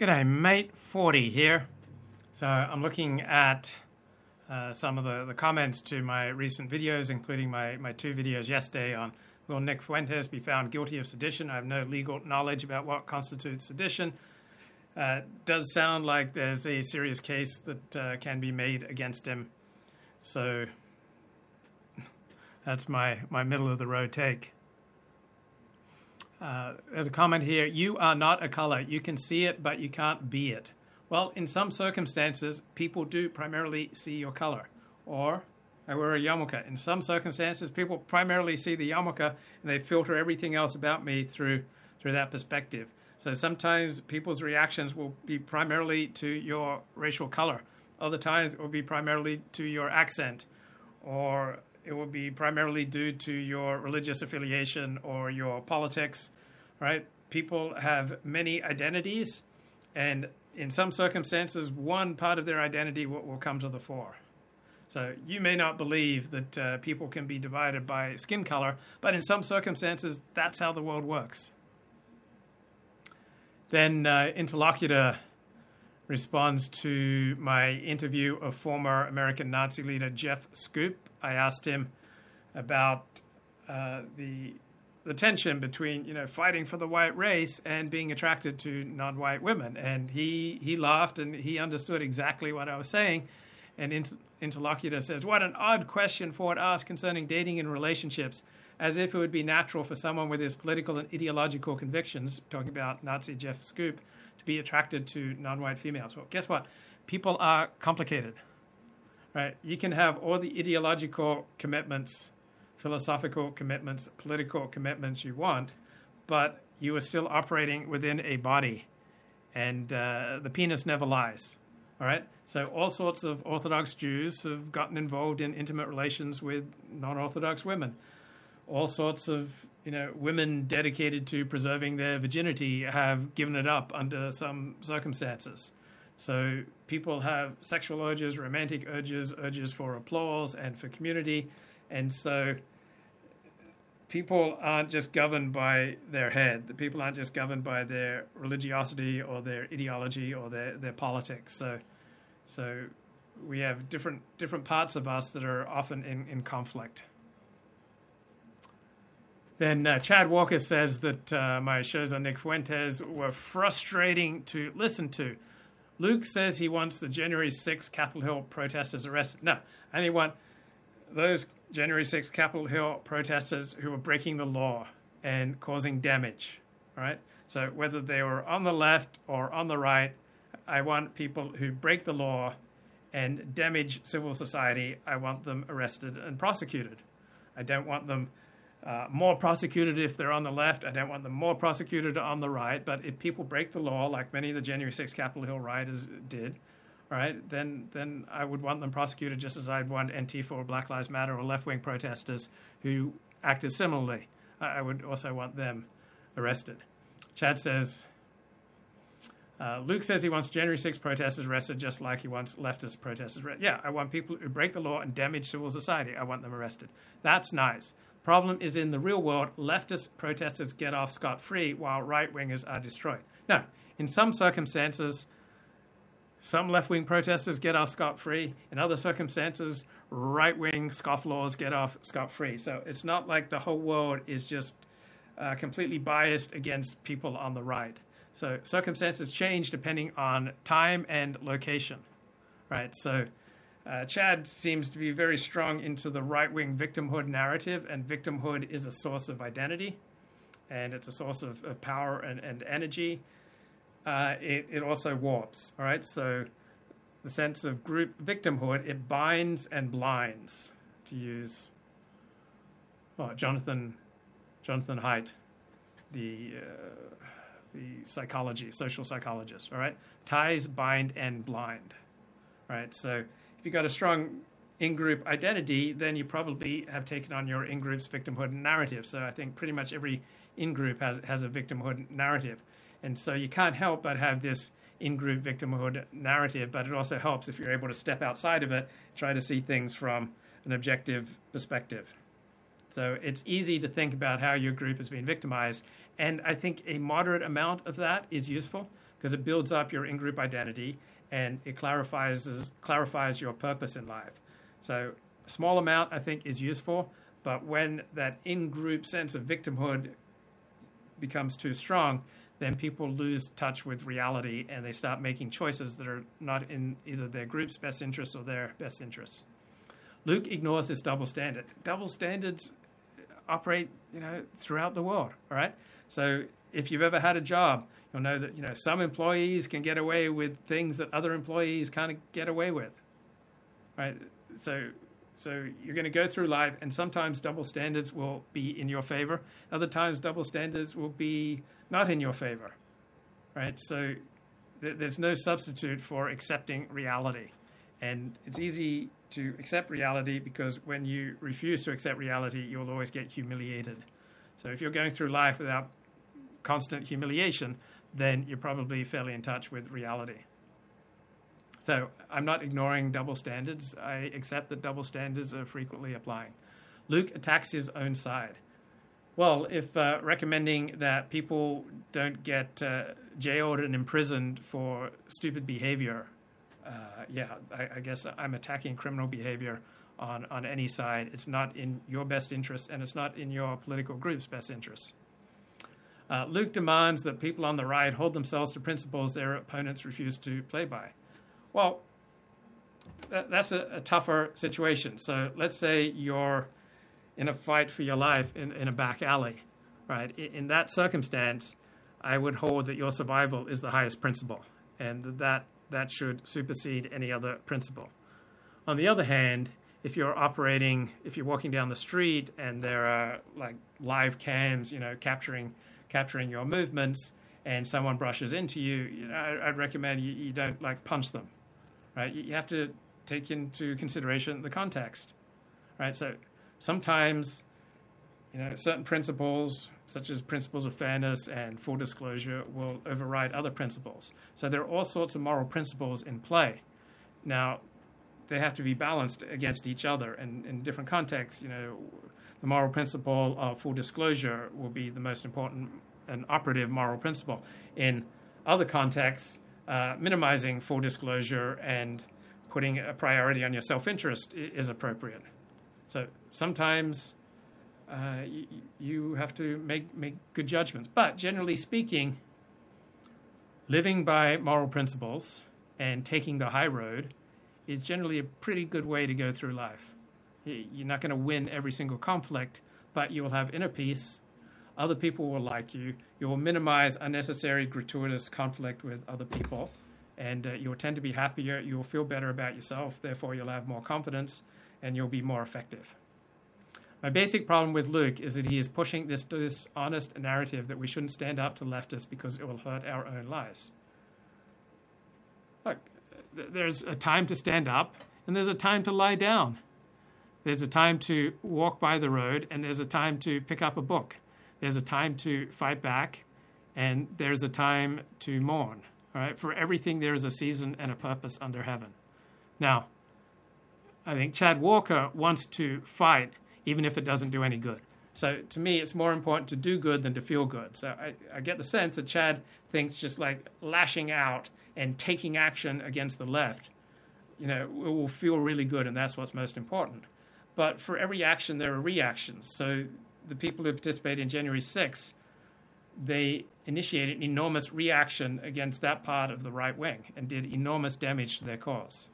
[0.00, 0.70] G'day, mate.
[0.92, 1.66] 40 here.
[2.38, 3.70] So I'm looking at
[4.48, 8.48] uh, some of the, the comments to my recent videos, including my, my two videos
[8.48, 9.12] yesterday on
[9.46, 11.50] Will Nick Fuentes be found guilty of sedition?
[11.50, 14.14] I have no legal knowledge about what constitutes sedition.
[14.96, 19.50] Uh, does sound like there's a serious case that uh, can be made against him.
[20.20, 20.64] So
[22.64, 24.54] that's my, my middle of the road take.
[26.40, 28.80] Uh, there's a comment here you are not a color.
[28.80, 30.70] You can see it, but you can't be it.
[31.10, 34.68] Well, in some circumstances, people do primarily see your color.
[35.04, 35.42] Or
[35.88, 36.66] I wear a yarmulke.
[36.68, 41.24] In some circumstances, people primarily see the yarmulke and they filter everything else about me
[41.24, 41.64] through
[42.00, 42.88] through that perspective.
[43.18, 47.62] So sometimes people's reactions will be primarily to your racial color.
[48.00, 50.46] Other times it will be primarily to your accent,
[51.02, 56.30] or it will be primarily due to your religious affiliation or your politics,
[56.78, 57.06] right?
[57.30, 59.42] People have many identities,
[59.94, 64.16] and in some circumstances, one part of their identity will, will come to the fore.
[64.88, 69.14] So you may not believe that uh, people can be divided by skin color, but
[69.14, 71.50] in some circumstances, that's how the world works.
[73.70, 75.20] Then uh, interlocutor
[76.10, 80.94] responds to my interview of former American Nazi leader Jeff Schoep.
[81.22, 81.92] I asked him
[82.54, 83.06] about
[83.68, 84.52] uh, the
[85.04, 89.40] the tension between you know fighting for the white race and being attracted to non-white
[89.40, 93.28] women, and he he laughed and he understood exactly what I was saying.
[93.78, 98.42] And inter- interlocutor says, "What an odd question Ford asked concerning dating and relationships."
[98.80, 102.70] As if it would be natural for someone with his political and ideological convictions, talking
[102.70, 103.98] about Nazi Jeff Schoep,
[104.40, 106.16] to be attracted to non-white females.
[106.16, 106.66] Well, guess what?
[107.06, 108.34] People are complicated,
[109.34, 109.54] right?
[109.62, 112.30] You can have all the ideological commitments,
[112.78, 115.72] philosophical commitments, political commitments you want,
[116.26, 118.86] but you are still operating within a body,
[119.54, 121.56] and uh, the penis never lies.
[122.00, 122.26] All right.
[122.46, 127.94] So all sorts of Orthodox Jews have gotten involved in intimate relations with non-Orthodox women.
[128.70, 129.50] All sorts of
[129.84, 135.72] you know, women dedicated to preserving their virginity have given it up under some circumstances.
[136.18, 141.50] So people have sexual urges, romantic urges, urges for applause and for community.
[141.90, 142.56] And so
[144.08, 146.68] people aren't just governed by their head.
[146.68, 151.56] The people aren't just governed by their religiosity or their ideology or their, their politics.
[151.56, 151.78] So,
[152.44, 152.84] so
[153.46, 157.02] we have different different parts of us that are often in, in conflict.
[159.60, 164.72] Then uh, Chad Walker says that uh, my shows on Nick Fuentes were frustrating to
[164.74, 165.36] listen to.
[165.98, 169.42] Luke says he wants the January 6th Capitol Hill protesters arrested.
[169.42, 169.58] No,
[169.92, 170.32] I only want
[171.12, 174.86] those January 6th Capitol Hill protesters who were breaking the law
[175.22, 176.58] and causing damage.
[176.96, 177.18] All right.
[177.46, 180.12] So whether they were on the left or on the right,
[180.66, 182.54] I want people who break the law
[183.12, 184.96] and damage civil society.
[185.06, 186.96] I want them arrested and prosecuted.
[187.58, 188.30] I don't want them
[188.84, 190.84] uh, more prosecuted if they're on the left.
[190.84, 192.82] I don't want them more prosecuted on the right.
[192.84, 196.08] But if people break the law, like many of the January 6th Capitol Hill rioters
[196.28, 196.56] did,
[197.10, 200.88] right, then then I would want them prosecuted just as I'd want Antifa or Black
[200.88, 202.48] Lives Matter or left wing protesters
[202.82, 203.12] who
[203.44, 204.28] acted similarly.
[204.60, 205.86] I would also want them
[206.36, 206.78] arrested.
[207.34, 208.04] Chad says.
[209.58, 213.44] Uh, Luke says he wants January 6 protesters arrested just like he wants leftist protesters
[213.44, 213.62] arrested.
[213.62, 216.16] Yeah, I want people who break the law and damage civil society.
[216.16, 216.88] I want them arrested.
[217.20, 217.92] That's nice.
[218.22, 222.68] Problem is in the real world, leftist protesters get off scot free while right wingers
[222.68, 223.20] are destroyed.
[223.48, 223.64] Now,
[223.98, 225.26] in some circumstances,
[226.42, 228.54] some left wing protesters get off scot free.
[228.70, 232.56] In other circumstances, right wing scofflaws get off scot free.
[232.56, 234.74] So it's not like the whole world is just
[235.38, 237.96] uh, completely biased against people on the right.
[238.34, 241.98] So circumstances change depending on time and location,
[242.68, 242.94] right?
[242.94, 243.24] So
[243.86, 248.70] uh, Chad seems to be very strong into the right wing victimhood narrative, and victimhood
[248.70, 249.96] is a source of identity
[250.70, 253.20] and it's a source of, of power and, and energy.
[254.06, 256.04] Uh, it, it also warps, all right?
[256.04, 256.44] So
[257.22, 260.70] the sense of group victimhood, it binds and blinds,
[261.06, 261.70] to use
[263.36, 263.94] Jonathan,
[264.62, 265.26] Jonathan Haidt,
[266.12, 267.14] the, uh,
[267.74, 269.96] the psychology, social psychologist, all right?
[270.24, 271.94] Ties, bind, and blind,
[272.68, 272.94] right?
[272.94, 273.24] So
[273.60, 274.40] if you've got a strong
[274.78, 279.04] in-group identity, then you probably have taken on your in-group's victimhood narrative.
[279.04, 280.22] So I think pretty much every
[280.56, 282.58] in-group has has a victimhood narrative,
[283.02, 284.70] and so you can't help but have this
[285.00, 286.72] in-group victimhood narrative.
[286.72, 289.60] But it also helps if you're able to step outside of it, try to see
[289.60, 290.30] things from
[290.64, 292.08] an objective perspective.
[292.94, 295.84] So it's easy to think about how your group has been victimized,
[296.18, 298.88] and I think a moderate amount of that is useful.
[299.20, 300.98] Because it builds up your in-group identity
[301.30, 302.48] and it clarifies
[302.80, 304.32] clarifies your purpose in life.
[304.80, 305.12] So
[305.46, 307.12] a small amount I think is useful,
[307.42, 310.10] but when that in-group sense of victimhood
[311.20, 312.22] becomes too strong,
[312.58, 316.96] then people lose touch with reality and they start making choices that are not in
[317.06, 319.42] either their group's best interests or their best interests.
[320.24, 321.64] Luke ignores this double standard.
[321.84, 322.72] Double standards
[323.48, 325.30] operate, you know, throughout the world.
[325.50, 325.74] All right.
[326.08, 329.82] So if you've ever had a job, you'll know that you know some employees can
[329.82, 332.92] get away with things that other employees can't get away with.
[333.96, 334.16] Right.
[334.58, 334.90] So
[335.40, 339.00] so you're going to go through life, and sometimes double standards will be in your
[339.00, 339.40] favor.
[339.72, 342.72] Other times, double standards will be not in your favor.
[343.54, 343.78] Right.
[343.80, 344.14] So
[344.82, 347.52] th- there's no substitute for accepting reality,
[348.02, 353.10] and it's easy to accept reality because when you refuse to accept reality, you'll always
[353.10, 354.04] get humiliated.
[354.62, 355.88] So if you're going through life without
[356.62, 357.76] constant humiliation,
[358.14, 360.38] then you're probably fairly in touch with reality.
[361.86, 363.94] So I'm not ignoring double standards.
[363.94, 366.52] I accept that double standards are frequently applying.
[367.08, 368.54] Luke attacks his own side.
[369.36, 373.04] Well, if uh, recommending that people don't get uh,
[373.38, 376.26] jailed and imprisoned for stupid behavior
[376.86, 379.80] uh, yeah, I, I, guess I'm attacking criminal behavior
[380.18, 381.30] on, on any side.
[381.32, 385.12] It's not in your best interest, and it's not in your political group's best interest.
[386.30, 390.36] Uh, Luke demands that people on the right hold themselves to principles their opponents refuse
[390.38, 391.08] to play by.
[391.72, 392.00] Well,
[393.30, 395.18] that, that's a, a, tougher situation.
[395.18, 396.68] So let's say you're
[397.36, 399.56] in a fight for your life in, in a back alley,
[400.08, 400.32] right?
[400.38, 401.74] In, in that circumstance,
[402.20, 404.64] I would hold that your survival is the highest principle,
[404.98, 408.08] and that that should supersede any other principle.
[408.86, 409.70] On the other hand,
[410.04, 414.92] if you're operating, if you're walking down the street and there are like live cams,
[414.92, 415.74] you know, capturing
[416.10, 417.32] capturing your movements,
[417.64, 421.32] and someone brushes into you, you know, I, would recommend you, you, don't like punch
[421.32, 421.48] them,
[422.14, 422.32] right?
[422.32, 422.92] You, you have to
[423.26, 425.32] take into consideration the context,
[425.98, 426.14] right?
[426.14, 426.34] So
[426.78, 427.62] sometimes,
[428.52, 433.70] you know, certain principles such as principles of fairness and full disclosure, will override other
[433.70, 434.32] principles.
[434.56, 436.82] So there are all sorts of moral principles in play.
[437.44, 437.80] Now,
[438.48, 441.96] they have to be balanced against each other, and in different contexts, you know,
[442.60, 445.90] the moral principle of full disclosure will be the most important
[446.28, 447.62] and operative moral principle.
[447.96, 448.24] In
[448.66, 449.58] other contexts,
[449.88, 452.22] uh, minimizing full disclosure and
[452.70, 455.42] putting a priority on your self interest is appropriate.
[456.08, 457.34] So sometimes
[458.10, 458.66] uh, you,
[458.98, 461.08] you have to make, make good judgments.
[461.12, 462.38] But generally speaking,
[463.88, 465.62] living by moral principles
[465.98, 467.34] and taking the high road
[467.86, 470.09] is generally a pretty good way to go through life.
[470.92, 472.80] You're not going to win every single conflict,
[473.14, 474.38] but you will have inner peace.
[474.96, 476.14] Other people will like you.
[476.38, 479.90] You will minimize unnecessary, gratuitous conflict with other people,
[480.36, 481.80] and uh, you'll tend to be happier.
[481.80, 483.18] You'll feel better about yourself.
[483.20, 484.62] Therefore, you'll have more confidence,
[485.02, 486.14] and you'll be more effective.
[487.22, 491.06] My basic problem with Luke is that he is pushing this dishonest narrative that we
[491.06, 493.90] shouldn't stand up to leftists because it will hurt our own lives.
[495.84, 495.98] Look,
[496.54, 498.14] there's a time to stand up
[498.46, 499.78] and there's a time to lie down.
[500.64, 503.96] There's a time to walk by the road and there's a time to pick up
[503.96, 504.36] a book.
[504.80, 506.44] There's a time to fight back
[506.96, 509.02] and there's a time to mourn.
[509.34, 512.08] All right, for everything there is a season and a purpose under heaven.
[512.78, 513.06] Now,
[514.26, 516.52] I think Chad Walker wants to fight
[516.84, 518.00] even if it doesn't do any good.
[518.34, 520.96] So to me, it's more important to do good than to feel good.
[520.96, 525.56] So I, I get the sense that Chad thinks just like lashing out and taking
[525.56, 526.88] action against the left,
[527.58, 530.24] you know, will feel really good, and that's what's most important.
[530.80, 532.66] But for every action, there are reactions.
[532.66, 533.04] So
[533.46, 535.34] the people who participated in January 6th,
[536.24, 541.16] they initiated an enormous reaction against that part of the right wing and did enormous
[541.16, 542.30] damage to their cause.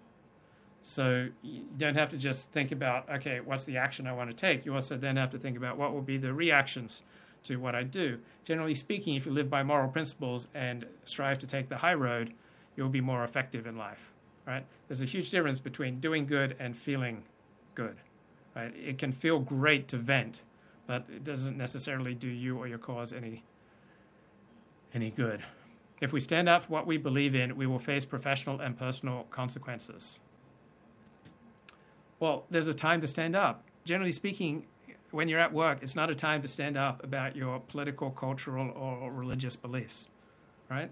[0.80, 4.36] So you don't have to just think about, okay, what's the action I want to
[4.36, 4.64] take?
[4.64, 7.02] You also then have to think about what will be the reactions
[7.46, 8.20] to what I do.
[8.44, 12.32] Generally speaking, if you live by moral principles and strive to take the high road,
[12.76, 14.12] you'll be more effective in life,
[14.46, 14.64] right?
[14.86, 17.24] There's a huge difference between doing good and feeling
[17.74, 17.96] good,
[18.56, 18.74] right?
[18.74, 20.40] It can feel great to vent,
[20.86, 23.44] but it doesn't necessarily do you or your cause any
[24.94, 25.44] any good.
[26.00, 29.26] If we stand up for what we believe in, we will face professional and personal
[29.30, 30.20] consequences.
[32.18, 33.64] Well, there's a time to stand up.
[33.84, 34.64] Generally speaking,
[35.10, 38.70] when you're at work, it's not a time to stand up about your political, cultural,
[38.70, 40.08] or religious beliefs,
[40.70, 40.90] right?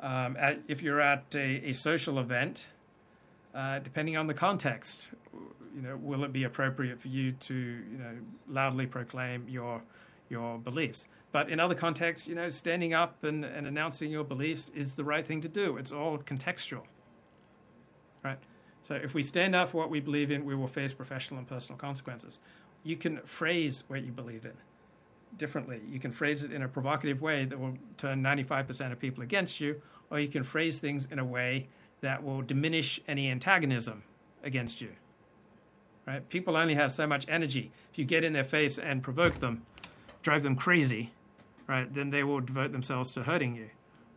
[0.00, 2.66] Um, at, if you're at a, a social event,
[3.54, 5.08] uh, depending on the context,
[5.74, 8.14] you know, will it be appropriate for you to, you know,
[8.48, 9.82] loudly proclaim your
[10.28, 11.08] your beliefs?
[11.32, 15.04] But in other contexts, you know, standing up and, and announcing your beliefs is the
[15.04, 15.76] right thing to do.
[15.76, 16.82] It's all contextual,
[18.22, 18.38] right?
[18.82, 21.48] So if we stand up for what we believe in, we will face professional and
[21.48, 22.38] personal consequences.
[22.84, 24.52] You can phrase what you believe in
[25.38, 25.80] differently.
[25.88, 29.60] You can phrase it in a provocative way that will turn 95% of people against
[29.60, 29.80] you,
[30.10, 31.68] or you can phrase things in a way
[32.02, 34.02] that will diminish any antagonism
[34.44, 34.90] against you.
[36.06, 36.28] Right?
[36.28, 37.72] People only have so much energy.
[37.92, 39.62] If you get in their face and provoke them,
[40.22, 41.12] drive them crazy,
[41.66, 43.70] right, then they will devote themselves to hurting you.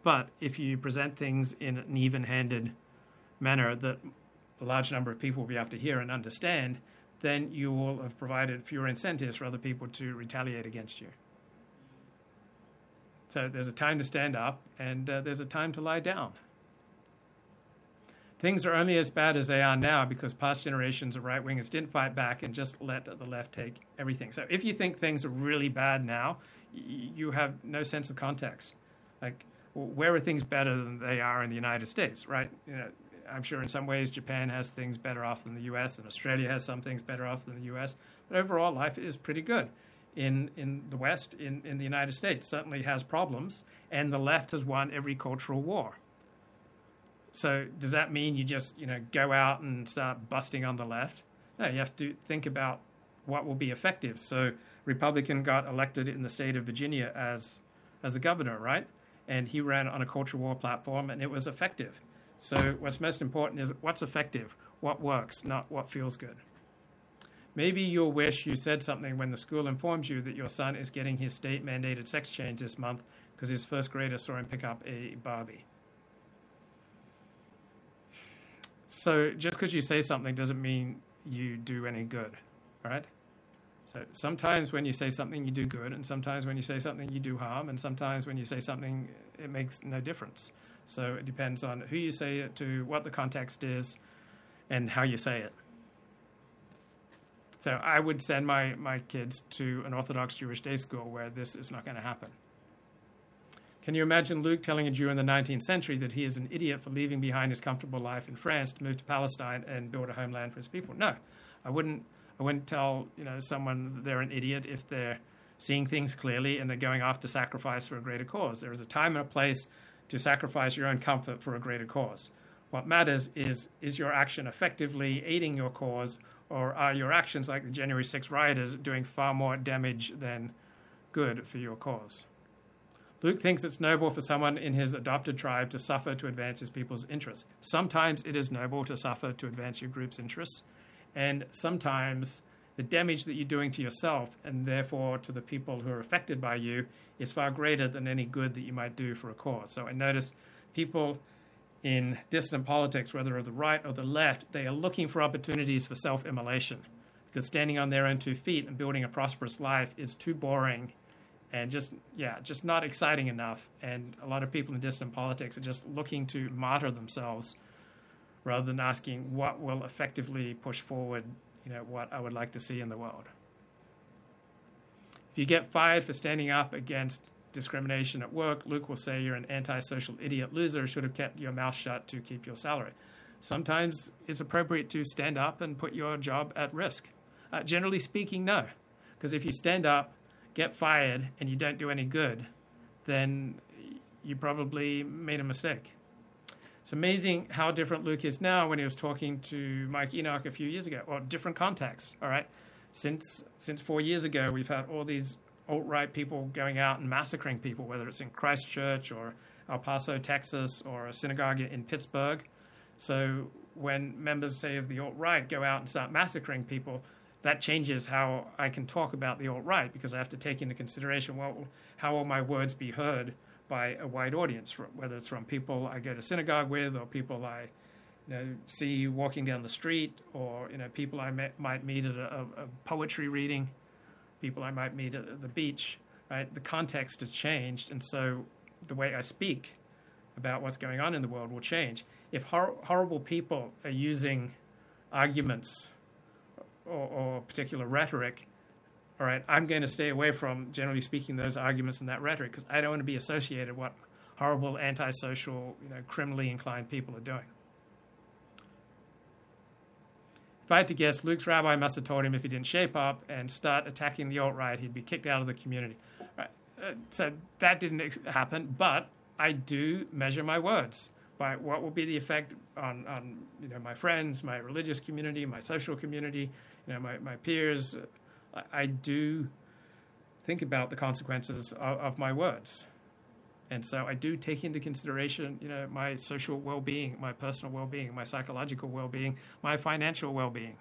[0.03, 2.71] But if you present things in an even-handed
[3.39, 3.97] manner that
[4.61, 6.79] a large number of people will be able to hear and understand,
[7.21, 11.07] then you will have provided fewer incentives for other people to retaliate against you.
[13.29, 16.33] So there's a time to stand up and uh, there's a time to lie down.
[18.45, 21.67] Things are only as bad as they are now because past generations of right wingers
[21.67, 24.31] didn't fight back and just let the left take everything.
[24.31, 26.37] So if you think things are really bad now,
[26.71, 28.75] you have no sense of context.
[29.19, 32.51] Like, where are things better than they are in the United States, right?
[32.67, 32.89] You know,
[33.27, 35.97] I'm sure in some ways Japan has things better off than the U.S.
[35.97, 37.95] and Australia has some things better off than the U.S.
[38.29, 39.69] But overall, life is pretty good
[40.15, 41.33] in in the West.
[41.33, 45.61] In in the United States, certainly has problems, and the left has won every cultural
[45.61, 45.97] war.
[47.35, 50.85] So does that mean you just you know go out and start busting on the
[50.85, 51.21] left?
[51.59, 52.79] No, you have to think about
[53.25, 54.19] what will be effective.
[54.19, 54.51] So
[54.85, 57.59] Republican got elected in the state of Virginia as
[58.03, 58.87] as the governor, right?
[59.27, 61.99] And he ran on a culture war platform, and it was effective.
[62.39, 66.37] So what's most important is what's effective, what works, not what feels good.
[67.53, 70.89] Maybe you'll wish you said something when the school informs you that your son is
[70.89, 73.01] getting his state mandated sex change this month
[73.35, 75.65] because his first grader saw him pick up a Barbie.
[78.95, 82.31] So just because you say something doesn't mean you do any good,
[82.83, 83.03] right?
[83.91, 87.11] So sometimes when you say something, you do good, and sometimes when you say something,
[87.11, 90.53] you do harm, and sometimes when you say something, it makes no difference.
[90.87, 93.97] So it depends on who you say it to, what the context is,
[94.69, 95.53] and how you say it.
[97.65, 101.53] So I would send my, my kids to an Orthodox Jewish day school where this
[101.53, 102.29] is not going to happen.
[103.85, 106.47] Can you imagine Luke telling a Jew in the 19th century that he is an
[106.49, 110.09] idiot for leaving behind his comfortable life in France to move to Palestine and build
[110.09, 110.95] a homeland for his people?
[110.97, 111.13] No,
[111.63, 112.03] I wouldn't
[112.39, 115.19] I wouldn't tell you know someone they're an idiot if they're
[115.59, 118.59] seeing things clearly and they're going to sacrifice for a greater cause.
[118.59, 119.67] There is a time and a place
[120.09, 122.31] to sacrifice your own comfort for a greater cause.
[122.71, 126.17] What matters is is your action effectively aiding your cause,
[126.49, 130.55] or are your actions like the January 6 rioters doing far more damage than
[131.11, 132.25] good for your cause?
[133.21, 136.69] Luke thinks it's noble for someone in his adopted tribe to suffer to advance his
[136.69, 137.45] people's interests.
[137.61, 140.63] Sometimes it is noble to suffer to advance your group's interests.
[141.15, 142.41] And sometimes
[142.75, 146.41] the damage that you're doing to yourself and therefore to the people who are affected
[146.41, 146.85] by you
[147.17, 149.71] is far greater than any good that you might do for a cause.
[149.73, 150.31] So I notice
[150.73, 151.17] people
[151.83, 155.85] in distant politics, whether of the right or the left, they are looking for opportunities
[155.85, 156.79] for self immolation
[157.31, 160.91] because standing on their own two feet and building a prosperous life is too boring
[161.55, 163.65] and just, yeah, just not exciting enough.
[163.81, 167.55] And a lot of people in distant politics are just looking to martyr themselves
[168.43, 171.23] rather than asking what will effectively push forward,
[171.65, 173.23] you know, what I would like to see in the world.
[175.31, 177.21] If you get fired for standing up against
[177.53, 181.53] discrimination at work, Luke will say you're an antisocial idiot loser, should have kept your
[181.53, 182.91] mouth shut to keep your salary.
[183.39, 187.07] Sometimes it's appropriate to stand up and put your job at risk.
[187.53, 188.65] Uh, generally speaking, no.
[189.17, 190.11] Because if you stand up,
[190.55, 192.47] get fired, and you don't do any good,
[193.05, 193.55] then
[194.23, 195.91] you probably made a mistake.
[196.81, 200.51] It's amazing how different Luke is now when he was talking to Mike Enoch a
[200.51, 202.15] few years ago, or different context.
[202.21, 202.47] All right,
[202.93, 207.09] since since four years ago, we've had all these alt right people going out and
[207.09, 209.33] massacring people, whether it's in Christchurch or
[209.69, 212.43] El Paso, Texas, or a synagogue in Pittsburgh.
[212.97, 217.03] So when members, say, of the alt right go out and start massacring people,
[217.45, 220.63] that changes how I can talk about the alt right because I have to take
[220.63, 223.35] into consideration well, how will my words be heard
[223.67, 227.45] by a wide audience, whether it's from people I go to synagogue with or people
[227.45, 227.67] I
[228.27, 232.05] you know, see walking down the street or you know people I met, might meet
[232.05, 233.69] at a, a, poetry reading,
[234.41, 235.99] people I might meet at the beach.
[236.31, 238.43] Right, the context has changed, and so
[238.87, 239.69] the way I speak
[240.35, 242.05] about what's going on in the world will change.
[242.31, 244.51] If hor- horrible people are using
[245.13, 245.89] arguments
[246.85, 248.47] or, or particular rhetoric
[249.19, 252.51] all right, I'm going to stay away from, generally speaking, those arguments and that rhetoric
[252.51, 253.93] because I don't want to be associated with what
[254.35, 257.45] horrible, antisocial, you know, criminally inclined people are doing.
[260.65, 262.95] If I had to guess, Luke's rabbi must have told him if he didn't shape
[262.95, 265.95] up and start attacking the alt right, he'd be kicked out of the community.
[266.37, 266.49] Right.
[266.83, 269.07] uh, so that didn't ex- happen, but
[269.39, 273.79] I do measure my words by what will be the effect on, on you know,
[273.79, 276.49] my friends, my religious community, my social community,
[276.87, 277.95] you know, my, my peers.
[278.53, 279.47] I, I do
[280.45, 282.85] think about the consequences of, of my words.
[283.71, 288.13] And so I do take into consideration, you know, my social well-being, my personal well-being,
[288.13, 290.77] my psychological well-being, my financial well-being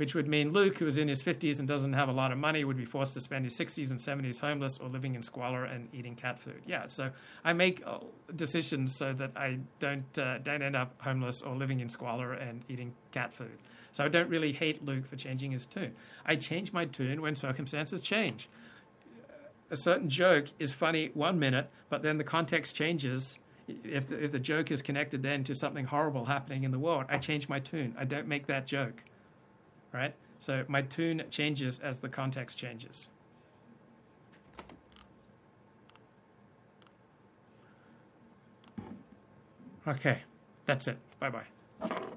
[0.00, 2.38] which would mean Luke, who is in his 50s and doesn't have a lot of
[2.38, 5.66] money, would be forced to spend his 60s and 70s homeless or living in squalor
[5.66, 6.62] and eating cat food.
[6.66, 7.10] Yeah, so
[7.44, 7.98] I make uh,
[8.34, 12.64] decisions so that I don't uh, don't end up homeless or living in squalor and
[12.70, 13.58] eating cat food.
[13.92, 15.94] So I don't really hate Luke for changing his tune.
[16.24, 18.48] I change my tune when circumstances change.
[19.70, 23.38] A certain joke is funny one minute, but then the context changes.
[23.68, 27.04] If the, if the joke is connected then to something horrible happening in the world,
[27.10, 27.94] I change my tune.
[27.98, 29.02] I don't make that joke
[29.92, 30.14] right?
[30.38, 33.08] So my tune changes as the context changes.
[39.86, 40.18] Okay,
[40.66, 40.98] that's it.
[41.18, 42.10] Bye bye.